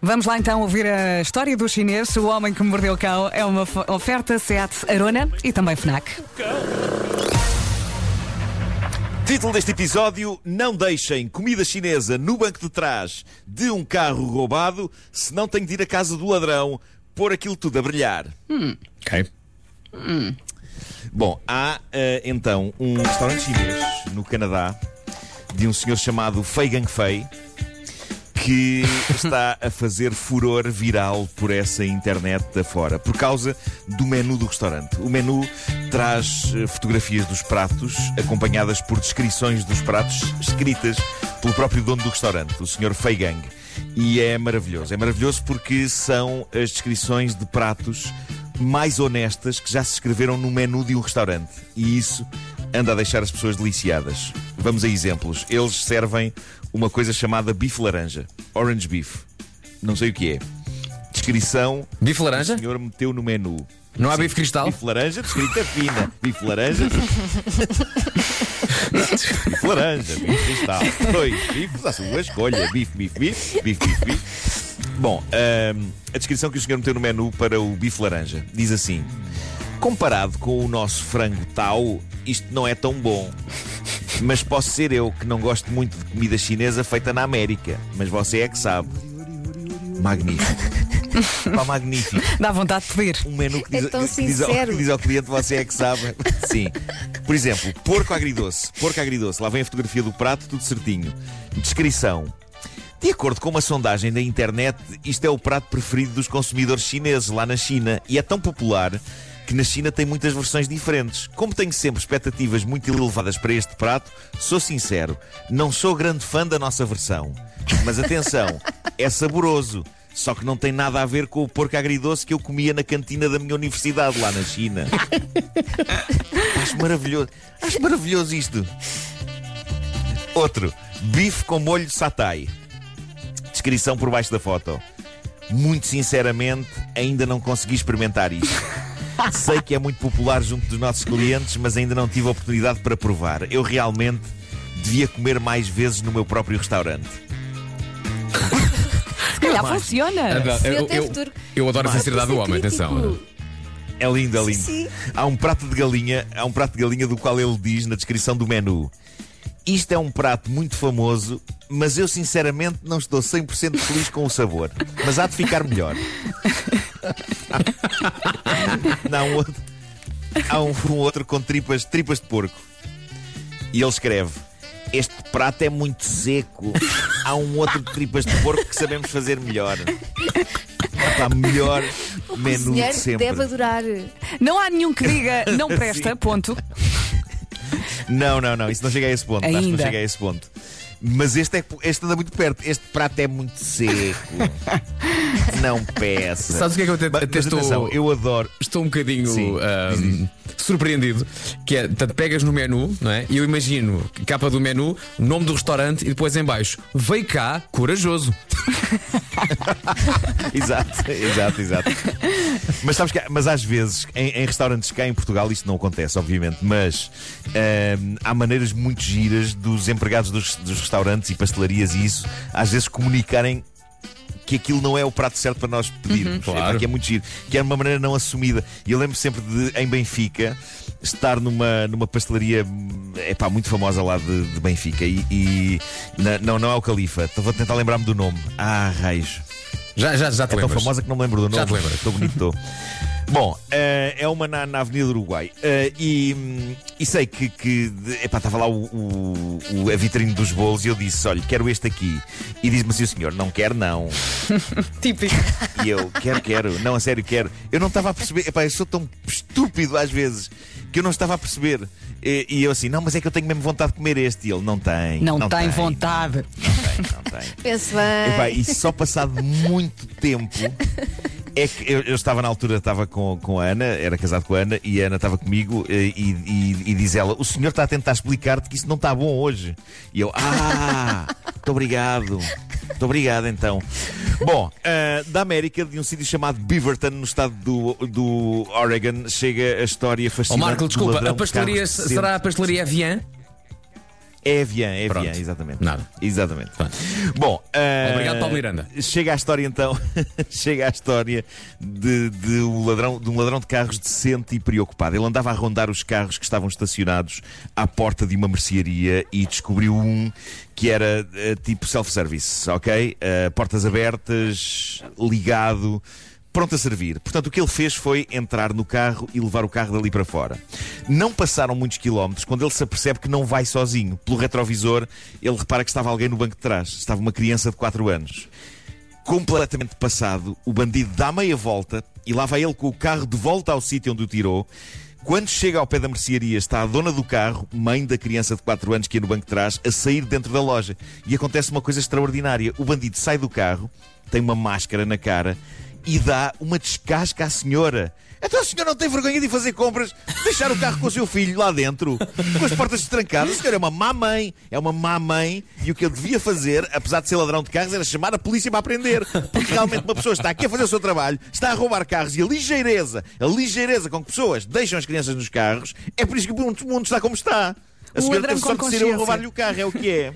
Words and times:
Vamos 0.00 0.26
lá 0.26 0.38
então 0.38 0.60
ouvir 0.60 0.86
a 0.86 1.20
história 1.20 1.56
do 1.56 1.68
chinês. 1.68 2.14
O 2.16 2.26
homem 2.26 2.52
que 2.52 2.62
mordeu 2.62 2.94
o 2.94 2.98
cão 2.98 3.28
é 3.32 3.44
uma 3.44 3.66
oferta 3.88 4.38
Seat 4.38 4.86
Arona 4.88 5.28
e 5.42 5.52
também 5.52 5.74
FNAC. 5.74 6.22
Título 9.26 9.52
deste 9.52 9.72
episódio: 9.72 10.38
Não 10.44 10.76
deixem 10.76 11.28
comida 11.28 11.64
chinesa 11.64 12.16
no 12.18 12.36
banco 12.36 12.60
de 12.60 12.68
trás 12.68 13.24
de 13.46 13.70
um 13.70 13.84
carro 13.84 14.26
roubado, 14.26 14.90
senão 15.10 15.48
tenho 15.48 15.66
de 15.66 15.74
ir 15.74 15.82
à 15.82 15.86
casa 15.86 16.16
do 16.16 16.26
ladrão 16.26 16.80
pôr 17.14 17.32
aquilo 17.32 17.56
tudo 17.56 17.78
a 17.78 17.82
brilhar. 17.82 18.26
Ok. 19.00 19.26
Bom, 21.10 21.40
há 21.48 21.80
eh, 21.90 22.20
então 22.24 22.72
um 22.78 22.98
restaurante 22.98 23.40
chinês 23.40 23.84
no 24.12 24.22
Canadá 24.22 24.78
de 25.54 25.66
um 25.66 25.72
senhor 25.72 25.96
chamado 25.96 26.42
Fei 26.42 26.68
Gangfei 26.68 27.26
que 28.46 28.84
está 29.10 29.58
a 29.60 29.68
fazer 29.68 30.14
furor 30.14 30.70
viral 30.70 31.28
por 31.34 31.50
essa 31.50 31.84
internet 31.84 32.56
afora 32.56 32.96
por 32.96 33.16
causa 33.16 33.56
do 33.98 34.06
menu 34.06 34.36
do 34.36 34.46
restaurante. 34.46 35.00
O 35.00 35.10
menu 35.10 35.44
traz 35.90 36.52
eh, 36.54 36.64
fotografias 36.68 37.26
dos 37.26 37.42
pratos 37.42 37.96
acompanhadas 38.16 38.80
por 38.80 39.00
descrições 39.00 39.64
dos 39.64 39.80
pratos 39.80 40.22
escritas 40.40 40.96
pelo 41.42 41.54
próprio 41.54 41.82
dono 41.82 42.04
do 42.04 42.08
restaurante, 42.08 42.54
o 42.62 42.66
senhor 42.68 42.94
Fei 42.94 43.16
Gang. 43.16 43.42
E 43.96 44.20
é 44.20 44.38
maravilhoso. 44.38 44.94
É 44.94 44.96
maravilhoso 44.96 45.42
porque 45.42 45.88
são 45.88 46.46
as 46.54 46.70
descrições 46.70 47.34
de 47.34 47.46
pratos 47.46 48.14
mais 48.60 49.00
honestas 49.00 49.58
que 49.58 49.72
já 49.72 49.82
se 49.82 49.94
escreveram 49.94 50.38
no 50.38 50.52
menu 50.52 50.84
de 50.84 50.94
um 50.94 51.00
restaurante. 51.00 51.50
E 51.74 51.98
isso 51.98 52.24
anda 52.72 52.92
a 52.92 52.94
deixar 52.94 53.22
as 53.22 53.30
pessoas 53.30 53.56
deliciadas. 53.56 54.32
Vamos 54.58 54.84
a 54.84 54.88
exemplos. 54.88 55.46
Eles 55.48 55.84
servem 55.84 56.32
uma 56.72 56.90
coisa 56.90 57.12
chamada 57.12 57.52
bife 57.54 57.80
laranja. 57.80 58.26
Orange 58.54 58.88
beef. 58.88 59.18
Não 59.82 59.94
sei 59.96 60.10
o 60.10 60.12
que 60.12 60.32
é. 60.32 60.38
Descrição. 61.12 61.86
Bife 62.00 62.20
O 62.20 62.24
laranja? 62.24 62.56
senhor 62.58 62.78
meteu 62.78 63.12
no 63.12 63.22
menu. 63.22 63.66
Não 63.98 64.10
há 64.10 64.16
bife 64.16 64.34
cristal? 64.34 64.66
Bife 64.66 64.84
laranja, 64.84 65.22
descrita 65.22 65.64
fina. 65.64 66.12
Bife 66.22 66.44
laranja. 66.44 66.84
bife 68.92 69.66
laranja, 69.66 70.14
bife 70.16 70.44
cristal. 70.44 70.80
Dois 71.12 71.34
bifes 71.52 71.86
à 71.86 71.92
sua 71.92 72.20
escolha. 72.20 72.70
Bife, 72.72 72.96
bife, 72.96 73.18
bife, 73.18 73.62
bife, 73.62 73.86
bife, 73.86 74.04
bife. 74.04 74.76
Bom, 74.98 75.22
ahm, 75.32 75.88
a 76.14 76.18
descrição 76.18 76.50
que 76.50 76.58
o 76.58 76.60
senhor 76.60 76.76
meteu 76.78 76.94
no 76.94 77.00
menu 77.00 77.30
para 77.32 77.60
o 77.60 77.74
bife 77.76 78.00
laranja 78.02 78.44
diz 78.52 78.70
assim: 78.70 79.04
Comparado 79.80 80.38
com 80.38 80.64
o 80.64 80.68
nosso 80.68 81.02
frango 81.04 81.44
tau, 81.54 82.00
isto 82.24 82.46
não 82.50 82.66
é 82.66 82.74
tão 82.74 82.92
bom. 82.94 83.30
Mas 84.22 84.42
posso 84.42 84.70
ser 84.70 84.92
eu 84.92 85.12
que 85.12 85.26
não 85.26 85.38
gosto 85.38 85.70
muito 85.70 85.96
de 85.96 86.04
comida 86.06 86.38
chinesa 86.38 86.82
feita 86.82 87.12
na 87.12 87.22
América. 87.22 87.78
Mas 87.94 88.08
você 88.08 88.40
é 88.40 88.48
que 88.48 88.58
sabe. 88.58 88.88
Magnífico. 90.00 90.76
Pá, 91.54 91.64
magnífico 91.64 92.20
Dá 92.38 92.52
vontade 92.52 92.84
de 92.86 92.92
pedir. 92.92 93.26
um 93.26 93.34
menu 93.36 93.62
que 93.62 93.70
diz, 93.70 93.84
É 93.86 93.88
tão 93.88 94.06
que 94.06 94.26
diz 94.26 94.42
ao, 94.42 94.50
que 94.50 94.76
diz 94.76 94.88
ao 94.90 94.98
cliente, 94.98 95.26
você 95.28 95.56
é 95.56 95.64
que 95.64 95.72
sabe. 95.72 96.14
Sim. 96.46 96.66
Por 97.24 97.34
exemplo, 97.34 97.72
porco 97.84 98.12
agridoce. 98.12 98.70
Porco 98.78 99.00
agridoce. 99.00 99.42
Lá 99.42 99.48
vem 99.48 99.62
a 99.62 99.64
fotografia 99.64 100.02
do 100.02 100.12
prato, 100.12 100.46
tudo 100.48 100.62
certinho. 100.62 101.12
Descrição. 101.56 102.26
De 103.00 103.10
acordo 103.10 103.40
com 103.40 103.48
uma 103.50 103.60
sondagem 103.60 104.12
da 104.12 104.20
internet, 104.20 104.76
isto 105.04 105.24
é 105.24 105.30
o 105.30 105.38
prato 105.38 105.68
preferido 105.70 106.12
dos 106.12 106.28
consumidores 106.28 106.82
chineses 106.84 107.28
lá 107.28 107.46
na 107.46 107.56
China 107.56 108.02
e 108.08 108.18
é 108.18 108.22
tão 108.22 108.40
popular 108.40 108.92
que 109.46 109.54
na 109.54 109.62
China 109.62 109.92
tem 109.92 110.04
muitas 110.04 110.34
versões 110.34 110.66
diferentes. 110.66 111.28
Como 111.28 111.54
tenho 111.54 111.72
sempre 111.72 112.00
expectativas 112.00 112.64
muito 112.64 112.90
elevadas 112.92 113.38
para 113.38 113.52
este 113.52 113.76
prato, 113.76 114.10
sou 114.38 114.58
sincero, 114.58 115.16
não 115.48 115.70
sou 115.70 115.94
grande 115.94 116.24
fã 116.24 116.46
da 116.46 116.58
nossa 116.58 116.84
versão. 116.84 117.32
Mas 117.84 117.98
atenção, 117.98 118.60
é 118.98 119.08
saboroso. 119.08 119.84
Só 120.12 120.34
que 120.34 120.46
não 120.46 120.56
tem 120.56 120.72
nada 120.72 121.02
a 121.02 121.06
ver 121.06 121.26
com 121.26 121.42
o 121.42 121.48
porco 121.48 121.76
agridoce 121.76 122.24
que 122.24 122.32
eu 122.32 122.38
comia 122.38 122.72
na 122.72 122.82
cantina 122.82 123.28
da 123.28 123.38
minha 123.38 123.54
universidade 123.54 124.18
lá 124.18 124.32
na 124.32 124.42
China. 124.42 124.86
Acho 126.62 126.76
maravilhoso. 126.78 127.28
Acho 127.60 127.82
maravilhoso 127.82 128.34
isto. 128.34 128.66
Outro. 130.34 130.72
Bife 131.02 131.44
com 131.44 131.58
molho 131.58 131.90
satay. 131.90 132.48
Descrição 133.52 133.96
por 133.96 134.08
baixo 134.08 134.32
da 134.32 134.40
foto. 134.40 134.80
Muito 135.50 135.86
sinceramente, 135.86 136.70
ainda 136.94 137.26
não 137.26 137.38
consegui 137.38 137.74
experimentar 137.74 138.32
isto. 138.32 138.85
Sei 139.32 139.60
que 139.62 139.74
é 139.74 139.78
muito 139.78 139.98
popular 139.98 140.42
junto 140.42 140.66
dos 140.66 140.78
nossos 140.78 141.04
clientes, 141.04 141.56
mas 141.56 141.76
ainda 141.76 141.94
não 141.94 142.08
tive 142.08 142.28
a 142.28 142.30
oportunidade 142.30 142.80
para 142.80 142.96
provar. 142.96 143.50
Eu 143.52 143.62
realmente 143.62 144.20
devia 144.82 145.08
comer 145.08 145.40
mais 145.40 145.68
vezes 145.68 146.02
no 146.02 146.12
meu 146.12 146.24
próprio 146.24 146.58
restaurante. 146.58 147.08
Se 149.34 149.40
calhar 149.40 149.66
funciona. 149.66 150.20
Eu, 150.64 150.86
tem 150.86 150.96
eu- 150.98 151.06
futuro. 151.06 151.32
eu 151.54 151.68
adoro 151.68 151.88
a 151.88 151.92
sinceridade 151.92 152.28
do 152.28 152.36
homem, 152.38 152.60
Crítico. 152.60 152.82
atenção. 152.84 153.18
É 153.98 154.06
lindo, 154.10 154.36
é 154.36 154.44
lindo. 154.44 154.62
sim. 154.62 154.88
Há 155.14 155.24
um 155.24 155.36
prato 155.36 155.66
de 155.66 155.74
galinha, 155.74 156.26
há 156.34 156.44
um 156.44 156.52
prato 156.52 156.76
de 156.76 156.82
galinha 156.82 157.06
do 157.06 157.16
qual 157.16 157.40
ele 157.40 157.56
diz 157.58 157.86
na 157.86 157.96
descrição 157.96 158.36
do 158.36 158.46
menu. 158.46 158.90
Isto 159.66 159.92
é 159.92 159.98
um 159.98 160.10
prato 160.12 160.50
muito 160.50 160.76
famoso, 160.76 161.40
mas 161.68 161.96
eu 161.98 162.06
sinceramente 162.06 162.78
não 162.84 162.98
estou 162.98 163.20
100% 163.20 163.76
feliz 163.78 164.08
com 164.10 164.24
o 164.24 164.30
sabor. 164.30 164.70
Mas 165.04 165.18
há 165.18 165.26
de 165.26 165.34
ficar 165.34 165.64
melhor. 165.64 165.96
não, 169.10 169.28
um 169.28 169.34
outro, 169.36 169.54
há 170.48 170.62
um, 170.62 170.72
um 170.90 170.94
outro 170.94 171.24
com 171.24 171.40
tripas, 171.40 171.84
tripas 171.84 172.20
de 172.20 172.26
porco. 172.26 172.54
E 173.72 173.80
ele 173.80 173.88
escreve: 173.88 174.30
Este 174.92 175.14
prato 175.30 175.62
é 175.62 175.70
muito 175.70 176.04
seco. 176.04 176.72
Há 177.24 177.34
um 177.34 177.58
outro 177.58 177.80
de 177.80 177.92
tripas 177.92 178.24
de 178.24 178.34
porco 178.42 178.64
que 178.64 178.74
sabemos 178.74 179.10
fazer 179.10 179.38
melhor. 179.40 179.76
Epá, 179.78 181.28
melhor 181.34 181.82
menu 182.36 182.74
de 182.74 182.92
sempre. 182.94 183.26
deve 183.26 183.42
adorar. 183.42 183.82
Não 184.40 184.58
há 184.58 184.70
nenhum 184.70 184.94
que 184.94 185.06
diga 185.06 185.44
não 185.56 185.68
presta, 185.68 186.16
ponto. 186.16 186.56
Não, 188.08 188.40
não, 188.40 188.56
não, 188.56 188.70
isso 188.70 188.82
não 188.82 188.90
chega 188.90 189.06
a 189.06 189.10
esse 189.10 189.24
ponto. 189.24 189.44
Acho 189.44 189.52
que 189.52 189.60
não 189.60 189.70
Ainda. 189.70 189.82
chega 189.82 189.98
a 189.98 190.02
esse 190.02 190.16
ponto. 190.16 190.50
Mas 191.00 191.36
este, 191.36 191.58
é, 191.58 191.64
este 191.82 192.04
anda 192.04 192.16
muito 192.16 192.32
perto. 192.32 192.62
Este 192.64 192.86
prato 192.88 193.18
é 193.18 193.28
muito 193.28 193.56
seco. 193.58 194.18
não 195.60 195.84
peça. 195.84 196.52
Sabes 196.52 196.74
o 196.74 196.76
que 196.76 196.82
é 196.82 196.84
que 196.84 196.90
eu 196.90 196.94
até, 196.94 197.06
até 197.06 197.38
estou, 197.38 197.58
atenção, 197.58 197.88
eu 197.88 198.10
adoro. 198.10 198.50
estou 198.60 198.82
um 198.82 198.86
bocadinho 198.86 199.26
Sim, 199.26 199.56
ahm, 199.58 199.96
diz, 199.96 200.18
diz. 200.18 200.28
surpreendido? 200.58 201.26
Que 201.66 201.76
é, 201.76 201.88
portanto, 201.88 202.14
pegas 202.14 202.42
no 202.42 202.52
menu, 202.52 202.96
não 203.00 203.10
é? 203.10 203.26
E 203.28 203.36
eu 203.36 203.44
imagino, 203.44 204.08
capa 204.26 204.50
do 204.50 204.60
menu, 204.60 204.96
nome 205.18 205.44
do 205.44 205.52
restaurante 205.52 206.02
e 206.02 206.08
depois 206.08 206.36
em 206.36 206.44
baixo, 206.44 206.78
veio 206.94 207.24
cá, 207.24 207.62
corajoso. 207.70 208.34
Exato, 210.54 211.10
exato, 211.10 211.60
exato. 211.60 211.90
Mas 212.82 212.96
sabes 212.96 213.12
que, 213.12 213.20
mas 213.28 213.46
às 213.46 213.62
vezes, 213.62 214.06
em, 214.14 214.30
em 214.30 214.46
restaurantes 214.46 214.90
cá 214.90 215.06
em 215.06 215.12
Portugal, 215.14 215.50
isto 215.52 215.66
não 215.66 215.76
acontece, 215.76 216.18
obviamente, 216.18 216.58
mas 216.62 217.10
há 218.24 218.34
maneiras 218.34 218.72
muito 218.72 219.02
giras 219.02 219.54
dos 219.54 219.88
empregados 219.88 220.30
dos, 220.30 220.56
dos 220.56 220.80
restaurantes 220.80 221.30
e 221.30 221.34
pastelarias 221.34 221.94
e 221.94 222.04
isso, 222.04 222.26
às 222.52 222.70
vezes 222.70 222.88
comunicarem 222.88 223.62
que 224.46 224.56
aquilo 224.56 224.80
não 224.80 224.96
é 224.96 225.04
o 225.04 225.10
prato 225.12 225.36
certo 225.36 225.58
para 225.58 225.68
nós 225.68 225.90
pedirmos. 225.90 226.44
Claro. 226.44 226.76
É, 226.76 226.78
que 226.78 226.84
é 226.84 226.88
muito 226.88 227.04
giro. 227.04 227.22
Que 227.50 227.58
é 227.58 227.62
uma 227.62 227.76
maneira 227.76 227.98
não 227.98 228.14
assumida. 228.14 228.64
E 228.86 228.92
eu 228.92 228.98
lembro 228.98 229.16
sempre 229.16 229.40
de, 229.42 229.78
em 229.78 229.86
Benfica, 229.86 230.56
estar 231.02 231.40
numa, 231.40 231.86
numa 231.88 232.06
pastelaria 232.06 232.64
epá, 233.28 233.50
muito 233.50 233.68
famosa 233.68 234.02
lá 234.02 234.16
de, 234.18 234.44
de 234.52 234.60
Benfica. 234.60 235.04
E, 235.04 235.24
e- 235.30 235.78
na- 236.16 236.38
não, 236.38 236.58
não 236.58 236.70
é 236.70 236.74
o 236.76 236.80
Califa. 236.82 237.28
Vou 237.36 237.52
tentar 237.52 237.74
lembrar-me 237.74 238.04
do 238.04 238.14
nome. 238.14 238.38
Ah, 238.56 238.92
raios. 239.00 239.40
Já, 239.96 240.16
já, 240.16 240.30
já 240.30 240.46
te 240.46 240.54
É 240.56 240.60
tão 240.60 240.68
famosa 240.68 241.02
que 241.02 241.08
não 241.08 241.16
me 241.16 241.22
lembro 241.22 241.40
do 241.40 241.48
nome. 241.48 241.56
Já 241.56 241.66
te 241.66 241.72
lembras. 241.72 241.94
Estou 241.94 242.12
bonito, 242.12 242.32
estou. 242.32 242.54
Bom, 243.28 243.58
eh, 243.72 244.14
é 244.20 244.28
uma 244.28 244.46
na, 244.46 244.66
na 244.66 244.80
Avenida 244.80 245.06
do 245.06 245.10
Uruguai. 245.10 245.50
Eh, 245.60 245.92
e, 245.98 246.32
hum, 246.38 246.76
e 247.00 247.04
sei 247.04 247.26
que, 247.26 247.48
que 247.48 247.92
epá, 248.22 248.38
estava 248.38 248.56
lá 248.56 248.68
o, 248.68 248.84
o- 248.84 249.58
o- 249.72 249.90
a 249.92 249.96
vitrine 249.96 250.32
dos 250.32 250.52
bolos 250.52 250.84
e 250.84 250.88
eu 250.88 250.94
disse: 250.94 251.26
Olha, 251.26 251.42
quero 251.42 251.68
este 251.68 251.88
aqui. 251.88 252.20
E 252.62 252.70
diz-me 252.70 252.90
assim: 252.90 253.02
O 253.02 253.06
senhor, 253.08 253.32
não 253.32 253.50
quer, 253.50 253.74
não. 253.74 254.08
Típico. 255.02 255.34
E 255.84 255.88
eu, 255.88 256.08
quero, 256.22 256.40
quero. 256.40 256.78
Não, 256.80 256.94
a 256.94 257.00
sério, 257.00 257.24
quero. 257.24 257.50
Eu 257.72 257.80
não 257.80 257.88
estava 257.88 258.10
a 258.10 258.14
perceber. 258.14 258.46
Epá, 258.46 258.62
eu 258.64 258.70
sou 258.70 258.86
tão 258.86 259.08
estúpido 259.26 259.96
às 259.96 260.08
vezes 260.10 260.48
que 260.92 261.00
eu 261.00 261.02
não 261.02 261.10
estava 261.10 261.34
a 261.34 261.38
perceber. 261.38 261.80
E, 262.22 262.46
e 262.48 262.62
eu 262.62 262.70
assim: 262.70 262.88
Não, 262.88 263.00
mas 263.00 263.16
é 263.16 263.20
que 263.20 263.26
eu 263.26 263.32
tenho 263.32 263.46
mesmo 263.46 263.60
vontade 263.62 263.90
de 263.90 263.96
comer 263.98 264.16
este. 264.18 264.46
E 264.46 264.52
ele: 264.52 264.62
Não 264.62 264.78
tem. 264.78 265.20
Não, 265.20 265.48
tem 265.48 265.68
vontade. 265.70 266.44
Não 266.62 266.74
bem. 267.38 268.34
Epá, 268.34 268.50
e 268.50 268.64
só 268.64 268.92
passado 268.92 269.42
muito 269.42 270.06
tempo 270.06 270.56
é 271.54 271.66
que 271.68 271.90
eu, 271.90 272.00
eu 272.02 272.14
estava 272.14 272.42
na 272.42 272.48
altura, 272.48 272.76
estava 272.76 273.06
com, 273.06 273.38
com 273.42 273.58
a 273.58 273.64
Ana, 273.64 273.84
era 273.84 274.18
casado 274.18 274.44
com 274.44 274.54
a 274.54 274.58
Ana, 274.58 274.78
e 274.84 275.02
a 275.02 275.06
Ana 275.06 275.16
estava 275.16 275.38
comigo 275.38 275.86
eh, 275.88 276.12
e, 276.16 276.30
e- 276.46 276.82
e 276.90 276.94
diz 276.94 277.14
ela: 277.14 277.34
O 277.38 277.44
senhor 277.44 277.68
está 277.70 277.82
a 277.84 277.86
tentar 277.86 278.12
explicar-te 278.12 278.68
que 278.68 278.76
isso 278.76 278.86
não 278.88 278.96
está 278.96 279.14
bom 279.14 279.36
hoje. 279.38 279.74
E 280.12 280.20
eu, 280.20 280.30
ah, 280.34 281.26
muito 281.54 281.70
obrigado. 281.70 282.38
Muito 282.88 283.04
obrigado, 283.04 283.46
então. 283.48 283.80
Bom, 284.44 284.70
ah, 284.84 285.22
da 285.28 285.40
América, 285.40 285.84
de 285.84 285.98
um 285.98 286.02
sítio 286.04 286.24
chamado 286.26 286.58
Beaverton, 286.58 287.10
no 287.10 287.24
estado 287.24 287.54
do, 287.54 287.94
do 288.06 288.66
Oregon, 288.70 289.28
chega 289.28 289.80
a 289.80 289.82
história 289.84 290.26
Ó 290.28 290.30
fascinante. 290.30 290.60
Marco, 290.60 290.86
desculpa, 290.86 291.18
a 291.28 291.34
pastelaria 291.34 291.86
será 291.86 292.34
a 292.36 292.40
pastelaria 292.40 292.82
Avian? 292.82 293.20
É 294.46 294.60
Evian, 294.60 294.90
é. 294.90 295.06
Evian, 295.06 295.32
exatamente. 295.32 295.82
Nada. 295.82 296.08
Exatamente. 296.22 296.70
Pronto. 296.70 296.96
Bom, 297.36 297.60
ah, 297.74 298.12
Obrigado, 298.12 298.38
Paulo 298.38 298.54
Miranda. 298.54 298.86
Chega 299.00 299.32
a 299.32 299.34
história 299.34 299.66
então, 299.66 299.98
chega 300.48 300.86
a 300.86 300.88
história 300.88 301.44
de, 301.80 302.30
de 302.30 302.60
um 302.60 302.86
ladrão, 302.86 303.18
de 303.18 303.28
um 303.28 303.36
ladrão 303.36 303.58
de 303.58 303.66
carros 303.66 303.98
decente 303.98 304.54
e 304.54 304.60
preocupado. 304.60 305.16
Ele 305.16 305.24
andava 305.24 305.50
a 305.50 305.52
rondar 305.52 305.90
os 305.90 306.04
carros 306.04 306.38
que 306.38 306.44
estavam 306.44 306.68
estacionados 306.68 307.42
à 307.74 307.88
porta 307.88 308.24
de 308.24 308.36
uma 308.36 308.46
mercearia 308.46 309.24
e 309.32 309.44
descobriu 309.44 309.96
um 309.96 310.30
que 310.76 310.90
era 310.90 311.26
eh, 311.34 311.56
tipo 311.60 311.84
self-service, 311.84 312.70
ok? 312.70 313.16
Eh, 313.20 313.50
portas 313.50 313.84
abertas, 313.84 315.02
ligado 315.18 316.00
pronto 316.56 316.74
a 316.74 316.78
servir. 316.78 317.20
Portanto, 317.20 317.48
o 317.48 317.50
que 317.50 317.60
ele 317.60 317.66
fez 317.66 317.94
foi 317.94 318.26
entrar 318.30 318.72
no 318.72 318.82
carro 318.82 319.28
e 319.34 319.38
levar 319.38 319.62
o 319.62 319.68
carro 319.68 319.92
dali 319.92 320.10
para 320.10 320.24
fora. 320.24 320.58
Não 321.06 321.30
passaram 321.30 321.74
muitos 321.74 321.98
quilómetros 321.98 322.46
quando 322.46 322.62
ele 322.62 322.70
se 322.70 322.82
apercebe 322.82 323.18
que 323.18 323.28
não 323.28 323.44
vai 323.44 323.66
sozinho. 323.66 324.16
Pelo 324.24 324.38
retrovisor, 324.38 325.06
ele 325.42 325.54
repara 325.54 325.84
que 325.84 325.90
estava 325.90 326.08
alguém 326.08 326.30
no 326.30 326.36
banco 326.38 326.56
de 326.56 326.62
trás. 326.62 326.88
Estava 326.88 327.20
uma 327.20 327.30
criança 327.30 327.70
de 327.70 327.76
4 327.76 328.08
anos. 328.08 328.48
Completamente 329.22 329.96
passado, 329.96 330.56
o 330.64 330.72
bandido 330.72 331.10
dá 331.14 331.30
meia 331.30 331.54
volta 331.54 332.02
e 332.26 332.32
lá 332.32 332.46
vai 332.46 332.64
ele 332.64 332.72
com 332.72 332.88
o 332.88 332.92
carro 332.92 333.26
de 333.26 333.36
volta 333.36 333.72
ao 333.72 333.80
sítio 333.82 334.14
onde 334.14 334.22
o 334.22 334.26
tirou. 334.26 334.66
Quando 335.24 335.50
chega 335.50 335.78
ao 335.78 335.86
pé 335.86 335.98
da 335.98 336.08
mercearia, 336.08 336.56
está 336.56 336.80
a 336.80 336.86
dona 336.86 337.12
do 337.12 337.22
carro, 337.22 337.68
mãe 337.70 338.06
da 338.06 338.16
criança 338.16 338.56
de 338.56 338.62
4 338.62 338.94
anos 338.94 339.08
que 339.08 339.18
ia 339.18 339.20
no 339.20 339.26
banco 339.26 339.44
de 339.44 339.50
trás, 339.50 339.78
a 339.86 339.92
sair 339.92 340.24
dentro 340.24 340.50
da 340.50 340.62
loja. 340.62 340.96
E 341.26 341.34
acontece 341.34 341.70
uma 341.70 341.82
coisa 341.82 342.00
extraordinária. 342.00 342.72
O 342.78 342.84
bandido 342.86 343.18
sai 343.18 343.36
do 343.36 343.50
carro, 343.50 343.90
tem 344.30 344.40
uma 344.40 344.54
máscara 344.54 345.04
na 345.04 345.18
cara 345.18 345.54
e 346.06 346.18
dá 346.18 346.54
uma 346.60 346.78
descasca 346.78 347.44
à 347.44 347.50
senhora. 347.50 348.14
Então 348.40 348.60
a 348.60 348.64
senhora 348.64 348.90
não 348.90 348.96
tem 348.96 349.08
vergonha 349.08 349.40
de 349.40 349.48
fazer 349.48 349.72
compras, 349.72 350.14
deixar 350.44 350.70
o 350.70 350.78
carro 350.78 351.00
com 351.00 351.06
o 351.06 351.10
seu 351.10 351.26
filho 351.26 351.58
lá 351.58 351.72
dentro, 351.72 352.16
com 352.16 352.64
as 352.64 352.72
portas 352.72 353.02
trancadas. 353.08 353.54
A 353.54 353.58
senhora 353.58 353.76
é 353.76 353.78
uma 353.78 353.90
má 353.90 354.12
mãe, 354.12 354.54
é 354.70 354.78
uma 354.78 354.92
má 354.92 355.18
mãe, 355.18 355.64
e 355.82 355.90
o 355.90 355.94
que 355.94 356.04
eu 356.04 356.10
devia 356.10 356.38
fazer, 356.38 356.88
apesar 356.92 357.20
de 357.20 357.28
ser 357.28 357.36
ladrão 357.36 357.62
de 357.62 357.70
carros, 357.70 357.92
era 357.92 358.04
chamar 358.04 358.34
a 358.34 358.38
polícia 358.38 358.70
para 358.70 358.80
aprender. 358.80 359.26
Porque 359.52 359.72
realmente 359.72 360.04
uma 360.04 360.14
pessoa 360.14 360.34
está 360.34 360.50
aqui 360.50 360.66
a 360.66 360.68
fazer 360.68 360.84
o 360.84 360.88
seu 360.88 361.00
trabalho, 361.00 361.40
está 361.52 361.70
a 361.70 361.74
roubar 361.74 362.06
carros, 362.06 362.36
e 362.36 362.42
a 362.42 362.46
ligeireza, 362.46 363.24
a 363.40 363.46
ligeireza 363.46 364.08
com 364.08 364.20
que 364.20 364.26
pessoas 364.26 364.64
deixam 364.64 364.98
as 364.98 365.06
crianças 365.06 365.34
nos 365.34 365.48
carros, 365.48 365.94
é 366.16 366.24
por 366.24 366.36
isso 366.36 366.46
que 366.46 366.52
o 366.52 366.56
mundo, 366.56 367.04
está 367.04 367.20
como 367.20 367.34
está. 367.34 367.74
A 368.14 368.20
senhora 368.20 368.48
teve 368.48 368.60
com 368.60 368.76
que 368.76 368.90
ser 368.90 369.02
eu 369.02 369.16
roubar-lhe 369.16 369.46
o 369.46 369.52
carro, 369.52 369.80
é 369.80 369.84
o 369.84 369.90
que 369.90 370.08
é. 370.08 370.34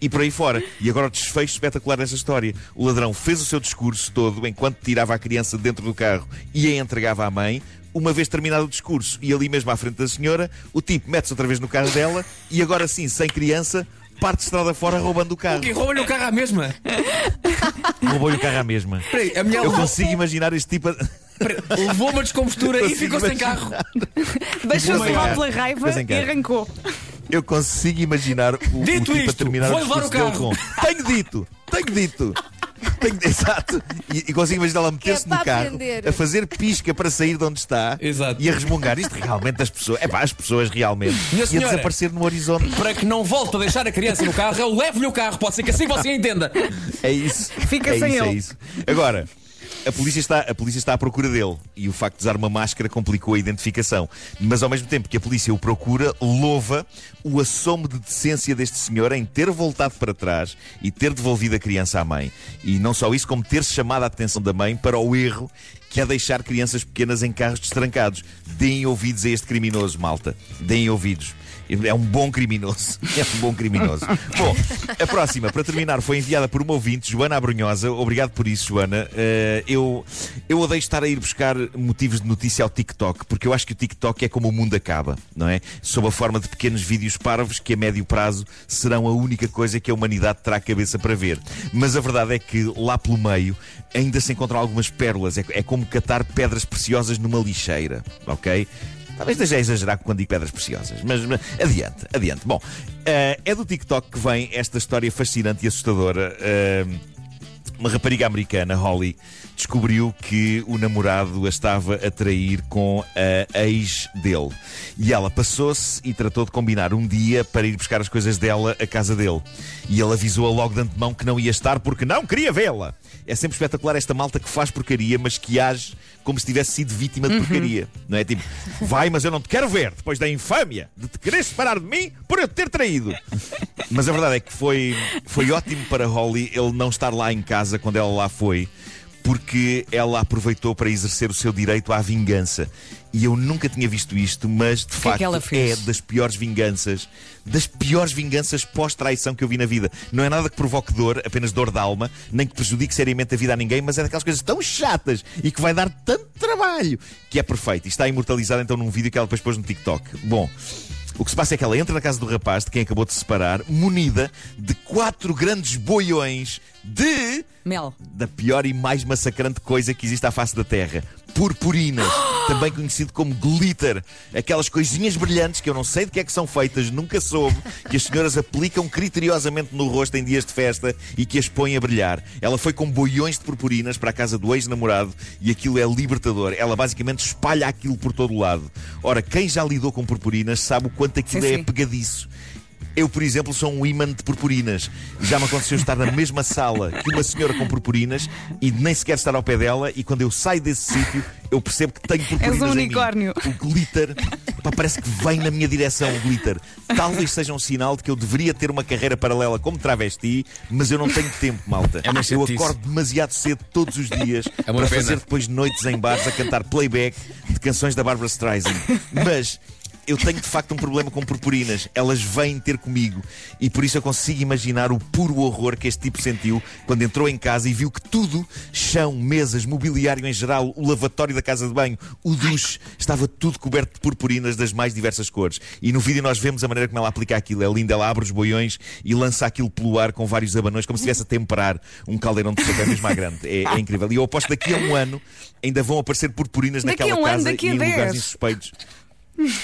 E 0.00 0.08
por 0.08 0.20
aí 0.20 0.30
fora. 0.30 0.62
E 0.80 0.88
agora 0.90 1.06
o 1.06 1.10
desfecho 1.10 1.52
espetacular 1.54 1.96
dessa 1.96 2.14
história. 2.14 2.54
O 2.74 2.86
ladrão 2.86 3.12
fez 3.14 3.40
o 3.40 3.44
seu 3.44 3.60
discurso 3.60 4.10
todo 4.12 4.46
enquanto 4.46 4.78
tirava 4.82 5.14
a 5.14 5.18
criança 5.18 5.56
dentro 5.58 5.84
do 5.84 5.94
carro 5.94 6.28
e 6.54 6.66
a 6.68 6.76
entregava 6.76 7.24
à 7.26 7.30
mãe. 7.30 7.62
Uma 7.92 8.12
vez 8.12 8.28
terminado 8.28 8.64
o 8.64 8.68
discurso 8.68 9.18
e 9.20 9.32
ali 9.32 9.48
mesmo 9.48 9.70
à 9.70 9.76
frente 9.76 9.96
da 9.96 10.06
senhora, 10.06 10.48
o 10.72 10.80
tipo 10.80 11.10
mete-se 11.10 11.32
outra 11.32 11.46
vez 11.46 11.58
no 11.58 11.66
carro 11.66 11.90
dela 11.90 12.24
e 12.50 12.62
agora 12.62 12.86
sim, 12.86 13.08
sem 13.08 13.26
criança, 13.26 13.84
parte 14.20 14.38
de 14.38 14.44
estrada 14.44 14.72
fora 14.72 14.98
roubando 14.98 15.32
o 15.32 15.36
carro. 15.36 15.60
Que 15.60 15.72
rouba-lhe 15.72 15.98
o 16.00 16.06
carro 16.06 16.24
à 16.26 16.30
mesma. 16.30 16.72
Roubou-lhe 18.06 18.36
o 18.36 18.40
carro 18.40 18.58
à 18.58 18.64
mesma. 18.64 19.02
Peraí, 19.10 19.36
a 19.36 19.42
mulher 19.44 19.58
Eu 19.58 19.62
levou- 19.64 19.80
consigo 19.80 20.10
imaginar 20.10 20.52
este 20.52 20.68
tipo. 20.68 20.88
a- 20.88 20.96
levou 21.76 22.10
uma 22.10 22.22
descompostura 22.22 22.80
e 22.86 22.94
ficou 22.94 23.18
sem 23.18 23.30
imaginar. 23.30 23.56
carro. 23.56 23.72
Deixou-se 24.68 25.02
Ficou 25.02 25.14
mal 25.14 25.24
sem 25.26 25.34
pela 25.34 25.46
carro. 25.48 25.52
raiva 25.60 25.92
sem 25.92 26.02
e 26.02 26.06
carro. 26.06 26.22
arrancou. 26.22 26.68
Eu 27.30 27.42
consigo 27.42 28.00
imaginar 28.00 28.54
o, 28.54 28.58
o 28.74 28.84
Dito 28.84 29.00
tipo 29.06 29.12
a 29.12 29.20
isto, 29.20 29.34
terminar 29.36 29.68
vou 29.68 29.78
o 29.78 29.82
levar 29.82 30.04
o 30.04 30.10
carro. 30.10 30.32
com 30.32 30.82
Tenho 30.86 31.04
dito, 31.04 31.46
tenho 31.70 31.86
dito. 31.86 32.34
Tenho, 32.98 33.18
exato. 33.22 33.82
E, 34.12 34.24
e 34.28 34.32
consigo 34.32 34.56
imaginar 34.60 34.80
ela 34.80 34.90
meter-se 34.92 35.26
é 35.26 35.28
no 35.36 35.44
carro, 35.44 35.66
aprender. 35.66 36.08
a 36.08 36.12
fazer 36.12 36.46
pisca 36.46 36.94
para 36.94 37.10
sair 37.10 37.36
de 37.36 37.44
onde 37.44 37.58
está 37.58 37.98
Exato. 38.00 38.40
e 38.42 38.48
a 38.48 38.52
resmungar. 38.54 38.98
Isto 38.98 39.14
realmente 39.14 39.62
as 39.62 39.68
pessoas. 39.68 40.00
É 40.00 40.08
pá, 40.08 40.22
as 40.22 40.32
pessoas 40.32 40.70
realmente. 40.70 41.14
E 41.32 41.36
a 41.36 41.38
E 41.40 41.42
a 41.42 41.46
senhora? 41.46 41.68
desaparecer 41.70 42.10
no 42.12 42.24
horizonte. 42.24 42.68
Para 42.76 42.94
que 42.94 43.04
não 43.04 43.22
volte 43.22 43.56
a 43.56 43.58
deixar 43.58 43.86
a 43.86 43.92
criança 43.92 44.24
no 44.24 44.32
carro, 44.32 44.56
eu 44.58 44.74
levo-lhe 44.74 45.06
o 45.06 45.12
carro. 45.12 45.36
Pode 45.38 45.54
ser 45.56 45.62
que 45.62 45.70
assim 45.70 45.86
você 45.86 46.14
entenda. 46.14 46.50
É 47.02 47.12
isso. 47.12 47.52
Fica 47.52 47.94
é 47.94 47.98
sem 47.98 48.14
isso, 48.14 48.22
ele. 48.24 48.28
É 48.30 48.32
isso. 48.32 48.56
Agora. 48.86 49.28
A 49.86 49.90
polícia, 49.92 50.20
está, 50.20 50.40
a 50.40 50.54
polícia 50.54 50.78
está 50.78 50.92
à 50.92 50.98
procura 50.98 51.30
dele 51.30 51.56
e 51.74 51.88
o 51.88 51.92
facto 51.92 52.18
de 52.18 52.22
usar 52.22 52.36
uma 52.36 52.50
máscara 52.50 52.86
complicou 52.86 53.32
a 53.32 53.38
identificação. 53.38 54.08
Mas 54.38 54.62
ao 54.62 54.68
mesmo 54.68 54.86
tempo 54.86 55.08
que 55.08 55.16
a 55.16 55.20
polícia 55.20 55.54
o 55.54 55.58
procura, 55.58 56.14
louva 56.20 56.86
o 57.24 57.40
assomo 57.40 57.88
de 57.88 57.98
decência 57.98 58.54
deste 58.54 58.76
senhor 58.76 59.10
em 59.12 59.24
ter 59.24 59.50
voltado 59.50 59.94
para 59.94 60.12
trás 60.12 60.54
e 60.82 60.90
ter 60.90 61.14
devolvido 61.14 61.56
a 61.56 61.58
criança 61.58 61.98
à 61.98 62.04
mãe. 62.04 62.30
E 62.62 62.78
não 62.78 62.92
só 62.92 63.12
isso, 63.14 63.26
como 63.26 63.42
ter 63.42 63.64
chamado 63.64 64.02
a 64.02 64.06
atenção 64.06 64.42
da 64.42 64.52
mãe 64.52 64.76
para 64.76 64.98
o 64.98 65.16
erro 65.16 65.50
que 65.88 66.00
é 66.00 66.06
deixar 66.06 66.42
crianças 66.42 66.84
pequenas 66.84 67.22
em 67.22 67.32
carros 67.32 67.58
destrancados. 67.58 68.22
Deem 68.46 68.86
ouvidos 68.86 69.24
a 69.24 69.30
este 69.30 69.46
criminoso, 69.46 69.98
malta. 69.98 70.36
Deem 70.60 70.88
ouvidos. 70.88 71.34
É 71.84 71.94
um 71.94 71.98
bom 71.98 72.30
criminoso. 72.30 72.98
É 73.20 73.36
um 73.36 73.40
bom 73.40 73.54
criminoso. 73.54 74.06
Bom, 74.38 74.56
a 74.98 75.06
próxima, 75.06 75.52
para 75.52 75.62
terminar, 75.62 76.00
foi 76.00 76.18
enviada 76.18 76.48
por 76.48 76.62
uma 76.62 76.72
ouvinte, 76.72 77.10
Joana 77.10 77.36
Abrunhosa. 77.36 77.90
Obrigado 77.90 78.30
por 78.30 78.46
isso, 78.46 78.68
Joana. 78.68 79.08
Eh, 79.14 79.64
eu, 79.66 80.04
eu 80.48 80.58
odeio 80.60 80.78
estar 80.78 81.02
a 81.02 81.08
ir 81.08 81.18
buscar 81.18 81.56
motivos 81.76 82.20
de 82.20 82.26
notícia 82.26 82.62
ao 82.62 82.70
TikTok, 82.70 83.26
porque 83.26 83.46
eu 83.46 83.52
acho 83.52 83.66
que 83.66 83.72
o 83.72 83.76
TikTok 83.76 84.24
é 84.24 84.28
como 84.28 84.48
o 84.48 84.52
mundo 84.52 84.74
acaba, 84.74 85.18
não 85.36 85.48
é? 85.48 85.60
Sob 85.82 86.06
a 86.08 86.10
forma 86.10 86.40
de 86.40 86.48
pequenos 86.48 86.80
vídeos 86.80 87.16
parvos 87.16 87.58
que 87.58 87.74
a 87.74 87.76
médio 87.76 88.04
prazo 88.04 88.46
serão 88.66 89.06
a 89.06 89.12
única 89.12 89.48
coisa 89.48 89.80
que 89.80 89.90
a 89.90 89.94
humanidade 89.94 90.38
terá 90.42 90.56
a 90.56 90.60
cabeça 90.60 90.98
para 90.98 91.14
ver. 91.14 91.38
Mas 91.72 91.96
a 91.96 92.00
verdade 92.00 92.34
é 92.34 92.38
que 92.38 92.62
lá 92.76 92.96
pelo 92.96 93.18
meio 93.18 93.56
ainda 93.94 94.20
se 94.20 94.32
encontram 94.32 94.58
algumas 94.60 94.88
pérolas. 94.88 95.36
É, 95.36 95.44
é 95.50 95.62
como 95.62 95.84
catar 95.84 96.24
pedras 96.24 96.64
preciosas 96.64 97.18
numa 97.18 97.38
lixeira, 97.38 98.02
ok? 98.26 98.66
Talvez 99.20 99.36
esteja 99.36 99.56
a 99.56 99.60
exagerar 99.60 99.98
quando 99.98 100.16
digo 100.16 100.30
pedras 100.30 100.50
preciosas, 100.50 101.02
mas 101.02 101.22
mas 101.26 101.38
adiante, 101.62 102.06
adiante. 102.10 102.40
Bom, 102.46 102.58
eh, 103.04 103.38
é 103.44 103.54
do 103.54 103.66
TikTok 103.66 104.12
que 104.12 104.18
vem 104.18 104.48
esta 104.50 104.78
história 104.78 105.12
fascinante 105.12 105.62
e 105.62 105.68
assustadora. 105.68 106.34
Eh, 106.40 106.86
uma 107.80 107.88
rapariga 107.88 108.26
americana, 108.26 108.74
Holly, 108.74 109.16
descobriu 109.56 110.14
que 110.20 110.62
o 110.66 110.76
namorado 110.76 111.46
a 111.46 111.48
estava 111.48 111.94
a 111.94 112.10
trair 112.10 112.60
com 112.68 113.02
a 113.54 113.66
ex 113.66 114.06
dele. 114.16 114.50
E 114.98 115.14
ela 115.14 115.30
passou-se 115.30 115.98
e 116.04 116.12
tratou 116.12 116.44
de 116.44 116.50
combinar 116.50 116.92
um 116.92 117.06
dia 117.06 117.42
para 117.42 117.66
ir 117.66 117.76
buscar 117.76 118.02
as 118.02 118.08
coisas 118.08 118.36
dela 118.36 118.76
à 118.78 118.86
casa 118.86 119.16
dele. 119.16 119.40
E 119.88 119.98
ele 119.98 120.12
avisou-a 120.12 120.50
logo 120.50 120.74
de 120.74 120.80
antemão 120.82 121.14
que 121.14 121.24
não 121.24 121.40
ia 121.40 121.50
estar 121.50 121.80
porque 121.80 122.04
não 122.04 122.26
queria 122.26 122.52
vê-la. 122.52 122.94
É 123.26 123.34
sempre 123.34 123.54
espetacular 123.54 123.96
esta 123.96 124.12
malta 124.12 124.38
que 124.38 124.48
faz 124.48 124.70
porcaria, 124.70 125.18
mas 125.18 125.38
que 125.38 125.58
age 125.58 125.96
como 126.22 126.38
se 126.38 126.44
tivesse 126.44 126.72
sido 126.72 126.94
vítima 126.94 127.28
de 127.28 127.38
porcaria. 127.38 127.88
Não 128.08 128.18
é 128.18 128.24
tipo, 128.24 128.42
vai, 128.82 129.08
mas 129.08 129.24
eu 129.24 129.30
não 129.30 129.40
te 129.40 129.48
quero 129.48 129.68
ver, 129.68 129.92
depois 129.92 130.18
da 130.18 130.28
infâmia 130.28 130.90
de 130.96 131.08
te 131.08 131.18
querer 131.18 131.42
separar 131.42 131.80
de 131.80 131.86
mim 131.86 132.12
por 132.28 132.38
eu 132.38 132.46
te 132.46 132.54
ter 132.54 132.68
traído. 132.68 133.14
Mas 133.90 134.08
a 134.08 134.12
verdade 134.12 134.36
é 134.36 134.40
que 134.40 134.52
foi, 134.52 134.94
foi 135.26 135.50
ótimo 135.50 135.84
para 135.86 136.06
Holly 136.06 136.50
ele 136.54 136.72
não 136.72 136.88
estar 136.88 137.12
lá 137.12 137.32
em 137.32 137.42
casa 137.42 137.78
quando 137.78 137.96
ela 137.96 138.08
lá 138.08 138.28
foi, 138.28 138.68
porque 139.22 139.84
ela 139.90 140.20
aproveitou 140.20 140.74
para 140.74 140.88
exercer 140.88 141.28
o 141.28 141.34
seu 141.34 141.52
direito 141.52 141.92
à 141.92 142.00
vingança. 142.00 142.70
E 143.12 143.24
eu 143.24 143.34
nunca 143.34 143.68
tinha 143.68 143.88
visto 143.88 144.16
isto, 144.16 144.48
mas 144.48 144.80
de 144.80 144.86
que 144.86 144.94
é 144.94 145.00
facto 145.00 145.40
fez? 145.40 145.82
é 145.82 145.82
das 145.82 146.00
piores 146.00 146.36
vinganças, 146.36 147.08
das 147.44 147.66
piores 147.66 148.12
vinganças 148.12 148.64
pós-traição 148.64 149.34
que 149.34 149.42
eu 149.42 149.48
vi 149.48 149.58
na 149.58 149.66
vida. 149.66 149.90
Não 150.12 150.22
é 150.22 150.28
nada 150.28 150.48
que 150.48 150.54
provoque 150.54 150.92
dor, 150.92 151.20
apenas 151.24 151.50
dor 151.50 151.72
de 151.72 151.78
alma, 151.78 152.08
nem 152.30 152.46
que 152.46 152.54
prejudique 152.54 152.94
seriamente 152.94 153.34
a 153.34 153.38
vida 153.38 153.52
a 153.52 153.56
ninguém, 153.56 153.82
mas 153.82 153.98
é 153.98 154.04
daquelas 154.04 154.22
coisas 154.22 154.40
tão 154.42 154.62
chatas 154.62 155.24
e 155.42 155.50
que 155.50 155.60
vai 155.60 155.74
dar 155.74 155.90
tanto 156.04 156.26
trabalho 156.38 156.96
que 157.28 157.40
é 157.40 157.42
perfeito. 157.42 157.86
E 157.86 157.88
está 157.88 158.06
imortalizado 158.06 158.62
então 158.62 158.76
num 158.76 158.90
vídeo 158.90 159.10
que 159.10 159.18
ela 159.18 159.26
depois 159.26 159.40
pôs 159.40 159.56
no 159.56 159.64
TikTok. 159.64 160.16
Bom. 160.28 160.48
O 161.20 161.24
que 161.24 161.30
se 161.30 161.36
passa 161.36 161.54
é 161.54 161.58
que 161.58 161.62
ela 161.62 161.76
entra 161.76 161.92
na 161.92 162.00
casa 162.00 162.18
do 162.18 162.24
rapaz, 162.24 162.64
de 162.64 162.70
quem 162.70 162.80
acabou 162.80 163.04
de 163.04 163.12
se 163.12 163.18
separar, 163.18 163.60
munida 163.68 164.32
de 164.56 164.74
quatro 164.74 165.34
grandes 165.34 165.76
boiões 165.76 166.62
de 166.82 167.44
Mel. 167.62 167.92
da 168.14 168.26
pior 168.26 168.64
e 168.64 168.72
mais 168.72 169.04
massacrante 169.04 169.60
coisa 169.60 169.92
que 169.92 170.06
existe 170.06 170.26
à 170.26 170.30
face 170.30 170.56
da 170.56 170.64
Terra. 170.64 171.04
Purpurinas, 171.34 172.08
também 172.50 172.72
conhecido 172.72 173.12
como 173.12 173.32
glitter. 173.32 174.02
Aquelas 174.34 174.68
coisinhas 174.68 175.16
brilhantes 175.16 175.60
que 175.60 175.70
eu 175.70 175.74
não 175.74 175.84
sei 175.84 176.04
de 176.04 176.10
que 176.10 176.18
é 176.18 176.24
que 176.24 176.32
são 176.32 176.48
feitas, 176.48 176.90
nunca 176.90 177.20
soube, 177.20 177.56
que 177.88 177.96
as 177.96 178.02
senhoras 178.02 178.36
aplicam 178.36 178.88
criteriosamente 178.88 179.72
no 179.72 179.86
rosto 179.86 180.16
em 180.16 180.24
dias 180.24 180.44
de 180.44 180.52
festa 180.52 180.92
e 181.16 181.24
que 181.24 181.38
as 181.38 181.48
põem 181.48 181.76
a 181.76 181.80
brilhar. 181.80 182.20
Ela 182.42 182.58
foi 182.58 182.72
com 182.72 182.90
boiões 182.90 183.38
de 183.38 183.44
purpurinas 183.44 183.96
para 183.96 184.10
a 184.10 184.12
casa 184.12 184.36
do 184.36 184.52
ex-namorado 184.52 185.14
e 185.40 185.52
aquilo 185.52 185.78
é 185.78 185.84
libertador. 185.84 186.52
Ela 186.58 186.74
basicamente 186.74 187.24
espalha 187.24 187.68
aquilo 187.68 187.96
por 187.96 188.12
todo 188.12 188.34
o 188.34 188.40
lado. 188.40 188.68
Ora, 189.00 189.22
quem 189.22 189.48
já 189.48 189.62
lidou 189.62 189.92
com 189.92 190.04
purpurinas 190.04 190.58
sabe 190.58 190.88
o 190.88 190.90
quanto 190.90 191.20
aquilo 191.20 191.42
Sim, 191.42 191.52
é 191.52 191.56
sim. 191.58 191.62
pegadiço. 191.62 192.28
Eu, 192.96 193.08
por 193.08 193.22
exemplo, 193.22 193.54
sou 193.54 193.72
um 193.72 193.86
imã 193.86 194.06
de 194.12 194.22
purpurinas. 194.22 194.90
Já 195.20 195.38
me 195.38 195.44
aconteceu 195.44 195.76
estar 195.78 195.96
na 195.96 196.10
mesma 196.10 196.42
sala 196.42 196.90
que 196.90 197.10
uma 197.12 197.22
senhora 197.22 197.54
com 197.54 197.66
purpurinas 197.66 198.28
e 198.60 198.70
nem 198.70 198.94
sequer 198.94 199.14
estar 199.14 199.34
ao 199.34 199.42
pé 199.42 199.56
dela. 199.56 199.90
E 199.94 200.02
quando 200.02 200.22
eu 200.22 200.30
saio 200.30 200.60
desse 200.60 200.92
sítio, 200.94 201.24
eu 201.50 201.60
percebo 201.60 201.92
que 201.92 202.00
tenho 202.00 202.24
purpurinas. 202.24 202.54
És 202.54 202.62
um 202.62 202.66
em 202.72 202.76
mim. 202.76 202.82
unicórnio. 202.84 203.32
O 203.46 203.66
glitter, 203.68 204.14
pá, 204.62 204.70
parece 204.74 205.00
que 205.00 205.08
vem 205.08 205.38
na 205.38 205.50
minha 205.50 205.68
direção. 205.68 206.14
O 206.14 206.20
glitter. 206.20 206.58
Talvez 206.96 207.30
seja 207.30 207.52
um 207.54 207.58
sinal 207.58 207.96
de 207.96 208.02
que 208.02 208.10
eu 208.10 208.16
deveria 208.16 208.52
ter 208.52 208.70
uma 208.70 208.82
carreira 208.84 209.16
paralela 209.16 209.58
como 209.58 209.78
travesti, 209.78 210.44
mas 210.70 210.90
eu 210.90 210.98
não 210.98 211.08
tenho 211.08 211.30
tempo, 211.40 211.62
malta. 211.66 212.00
É 212.02 212.10
uma 212.10 212.20
eu 212.20 212.24
chatice. 212.24 212.52
acordo 212.54 212.78
demasiado 212.86 213.32
cedo 213.32 213.60
todos 213.72 213.96
os 213.96 214.08
dias 214.10 214.46
É 214.58 214.62
para 214.64 214.74
pena. 214.74 214.88
fazer 214.88 215.16
depois 215.16 215.46
noites 215.48 215.84
em 215.86 215.96
bares 215.96 216.26
a 216.26 216.32
cantar 216.32 216.64
playback 216.64 217.16
de 217.48 217.60
canções 217.60 217.94
da 217.94 218.02
Barbara 218.04 218.26
Streisand. 218.26 218.74
Mas 219.12 219.60
eu 220.10 220.16
tenho 220.16 220.40
de 220.40 220.48
facto 220.48 220.72
um 220.72 220.76
problema 220.76 221.08
com 221.08 221.22
purpurinas. 221.22 221.88
Elas 221.94 222.20
vêm 222.20 222.58
ter 222.58 222.76
comigo. 222.78 223.22
E 223.60 223.70
por 223.70 223.84
isso 223.84 223.96
eu 223.96 224.02
consigo 224.02 224.42
imaginar 224.42 224.90
o 224.90 224.98
puro 224.98 225.38
horror 225.38 225.76
que 225.76 225.86
este 225.86 226.02
tipo 226.02 226.20
sentiu 226.20 226.60
quando 226.84 227.02
entrou 227.02 227.28
em 227.28 227.38
casa 227.38 227.68
e 227.68 227.72
viu 227.72 227.90
que 227.92 228.00
tudo, 228.02 228.46
chão, 228.72 229.12
mesas, 229.12 229.64
mobiliário 229.64 230.26
em 230.26 230.32
geral, 230.32 230.72
o 230.76 230.88
lavatório 230.88 231.32
da 231.32 231.40
casa 231.40 231.68
de 231.68 231.72
banho, 231.72 231.96
o 232.24 232.34
duche, 232.34 232.80
estava 232.98 233.28
tudo 233.28 233.58
coberto 233.60 233.94
de 233.94 234.00
purpurinas 234.00 234.56
das 234.56 234.72
mais 234.72 234.92
diversas 234.92 235.30
cores. 235.30 235.60
E 235.80 235.92
no 235.92 236.00
vídeo 236.00 236.22
nós 236.22 236.38
vemos 236.38 236.64
a 236.64 236.68
maneira 236.68 236.88
como 236.88 236.98
ela 236.98 237.08
aplica 237.08 237.36
aquilo. 237.36 237.62
É 237.62 237.72
linda, 237.72 237.94
ela 237.94 238.08
abre 238.08 238.24
os 238.24 238.32
boiões 238.32 238.80
e 239.04 239.14
lança 239.14 239.46
aquilo 239.46 239.70
pelo 239.70 239.96
ar 239.98 240.12
com 240.12 240.26
vários 240.26 240.56
abanões, 240.56 240.86
como 240.86 240.98
se 240.98 241.02
estivesse 241.02 241.22
a 241.22 241.24
temperar 241.24 241.80
um 242.08 242.18
caldeirão 242.18 242.52
de 242.52 242.64
sopa 242.64 242.84
mesmo 242.84 243.06
à 243.06 243.14
grande. 243.14 243.38
É, 243.44 243.62
é, 243.62 243.78
incrível. 243.78 244.10
E 244.10 244.16
eu 244.16 244.24
aposto 244.24 244.48
que 244.48 244.56
daqui 244.56 244.74
a 244.74 244.78
um 244.78 244.96
ano 244.96 245.22
ainda 245.62 245.82
vão 245.84 246.00
aparecer 246.00 246.30
purpurinas 246.30 246.82
daqui 246.82 246.98
naquela 247.04 247.20
um 247.20 247.24
casa 247.24 247.48
ano, 247.50 247.58
e 247.62 247.66
em 247.66 247.72
lugares 247.72 247.96
10. 247.96 248.14
insuspeitos. 248.16 248.72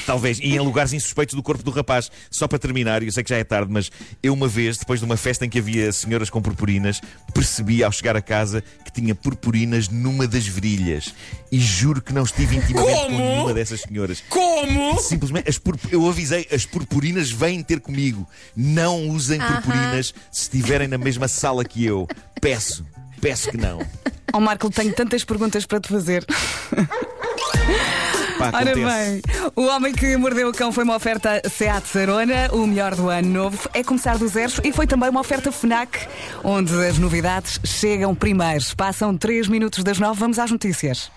Talvez, 0.07 0.39
e 0.39 0.55
em 0.55 0.59
lugares 0.59 0.95
insuspeitos 0.95 1.35
do 1.35 1.43
corpo 1.43 1.63
do 1.63 1.71
rapaz. 1.71 2.11
Só 2.31 2.49
para 2.49 2.59
terminar, 2.59 3.03
eu 3.03 3.13
sei 3.13 3.23
que 3.23 3.29
já 3.31 3.37
é 3.37 3.45
tarde, 3.45 3.71
mas 3.71 3.91
eu 4.23 4.33
uma 4.33 4.49
vez, 4.49 4.79
depois 4.79 5.01
de 5.01 5.05
uma 5.05 5.19
festa 5.19 5.45
em 5.45 5.51
que 5.51 5.59
havia 5.59 5.93
senhoras 5.93 6.31
com 6.31 6.41
purpurinas, 6.41 7.01
percebi 7.35 7.85
ao 7.85 7.93
chegar 7.93 8.17
a 8.17 8.23
casa 8.23 8.63
que 8.85 8.91
tinha 8.91 9.15
purpurinas 9.15 9.89
numa 9.89 10.27
das 10.27 10.47
virilhas. 10.47 11.15
E 11.53 11.59
juro 11.61 12.01
que 12.01 12.13
não 12.15 12.23
estive 12.23 12.57
intimamente 12.57 12.95
com 12.95 13.03
Como? 13.07 13.19
nenhuma 13.19 13.53
dessas 13.55 13.83
senhoras. 13.83 14.23
Como? 14.31 14.99
Simplesmente, 14.99 15.51
as 15.51 15.59
purp- 15.59 15.93
eu 15.93 16.09
avisei, 16.09 16.47
as 16.51 16.65
purpurinas 16.65 17.31
vêm 17.31 17.63
ter 17.63 17.81
comigo. 17.81 18.27
Não 18.57 19.09
usem 19.11 19.39
purpurinas 19.39 20.15
se 20.33 20.43
estiverem 20.43 20.89
na 20.89 20.97
mesma 20.97 21.29
sala 21.29 21.63
que 21.65 21.85
eu. 21.85 22.09
Peço, 22.41 22.87
peço 23.21 23.51
que 23.51 23.59
não. 23.59 23.85
Ó 24.33 24.41
Marco, 24.41 24.71
tenho 24.71 24.95
tantas 24.95 25.23
perguntas 25.23 25.67
para 25.67 25.81
te 25.81 25.89
fazer. 25.89 26.25
Pá, 28.53 28.59
Ora 28.59 28.75
bem, 28.75 29.23
o 29.55 29.63
homem 29.63 29.93
que 29.93 30.17
mordeu 30.17 30.49
o 30.49 30.53
cão 30.53 30.73
foi 30.73 30.85
uma 30.85 30.97
oferta 30.97 31.43
Seat 31.49 31.99
Arona, 31.99 32.49
o 32.53 32.67
melhor 32.67 32.95
do 32.95 33.09
ano 33.09 33.29
novo 33.29 33.69
é 33.73 33.83
começar 33.83 34.19
do 34.19 34.29
zero 34.29 34.53
e 34.63 34.73
foi 34.73 34.87
também 34.87 35.09
uma 35.09 35.21
oferta 35.21 35.51
FNAC, 35.51 36.07
onde 36.45 36.75
as 36.87 36.99
novidades 36.99 37.61
chegam 37.65 38.15
primeiro. 38.15 38.65
Passam 38.77 39.17
3 39.17 39.49
minutos 39.49 39.83
das 39.83 39.99
9, 39.99 40.19
vamos 40.19 40.39
às 40.39 40.51
notícias. 40.51 41.11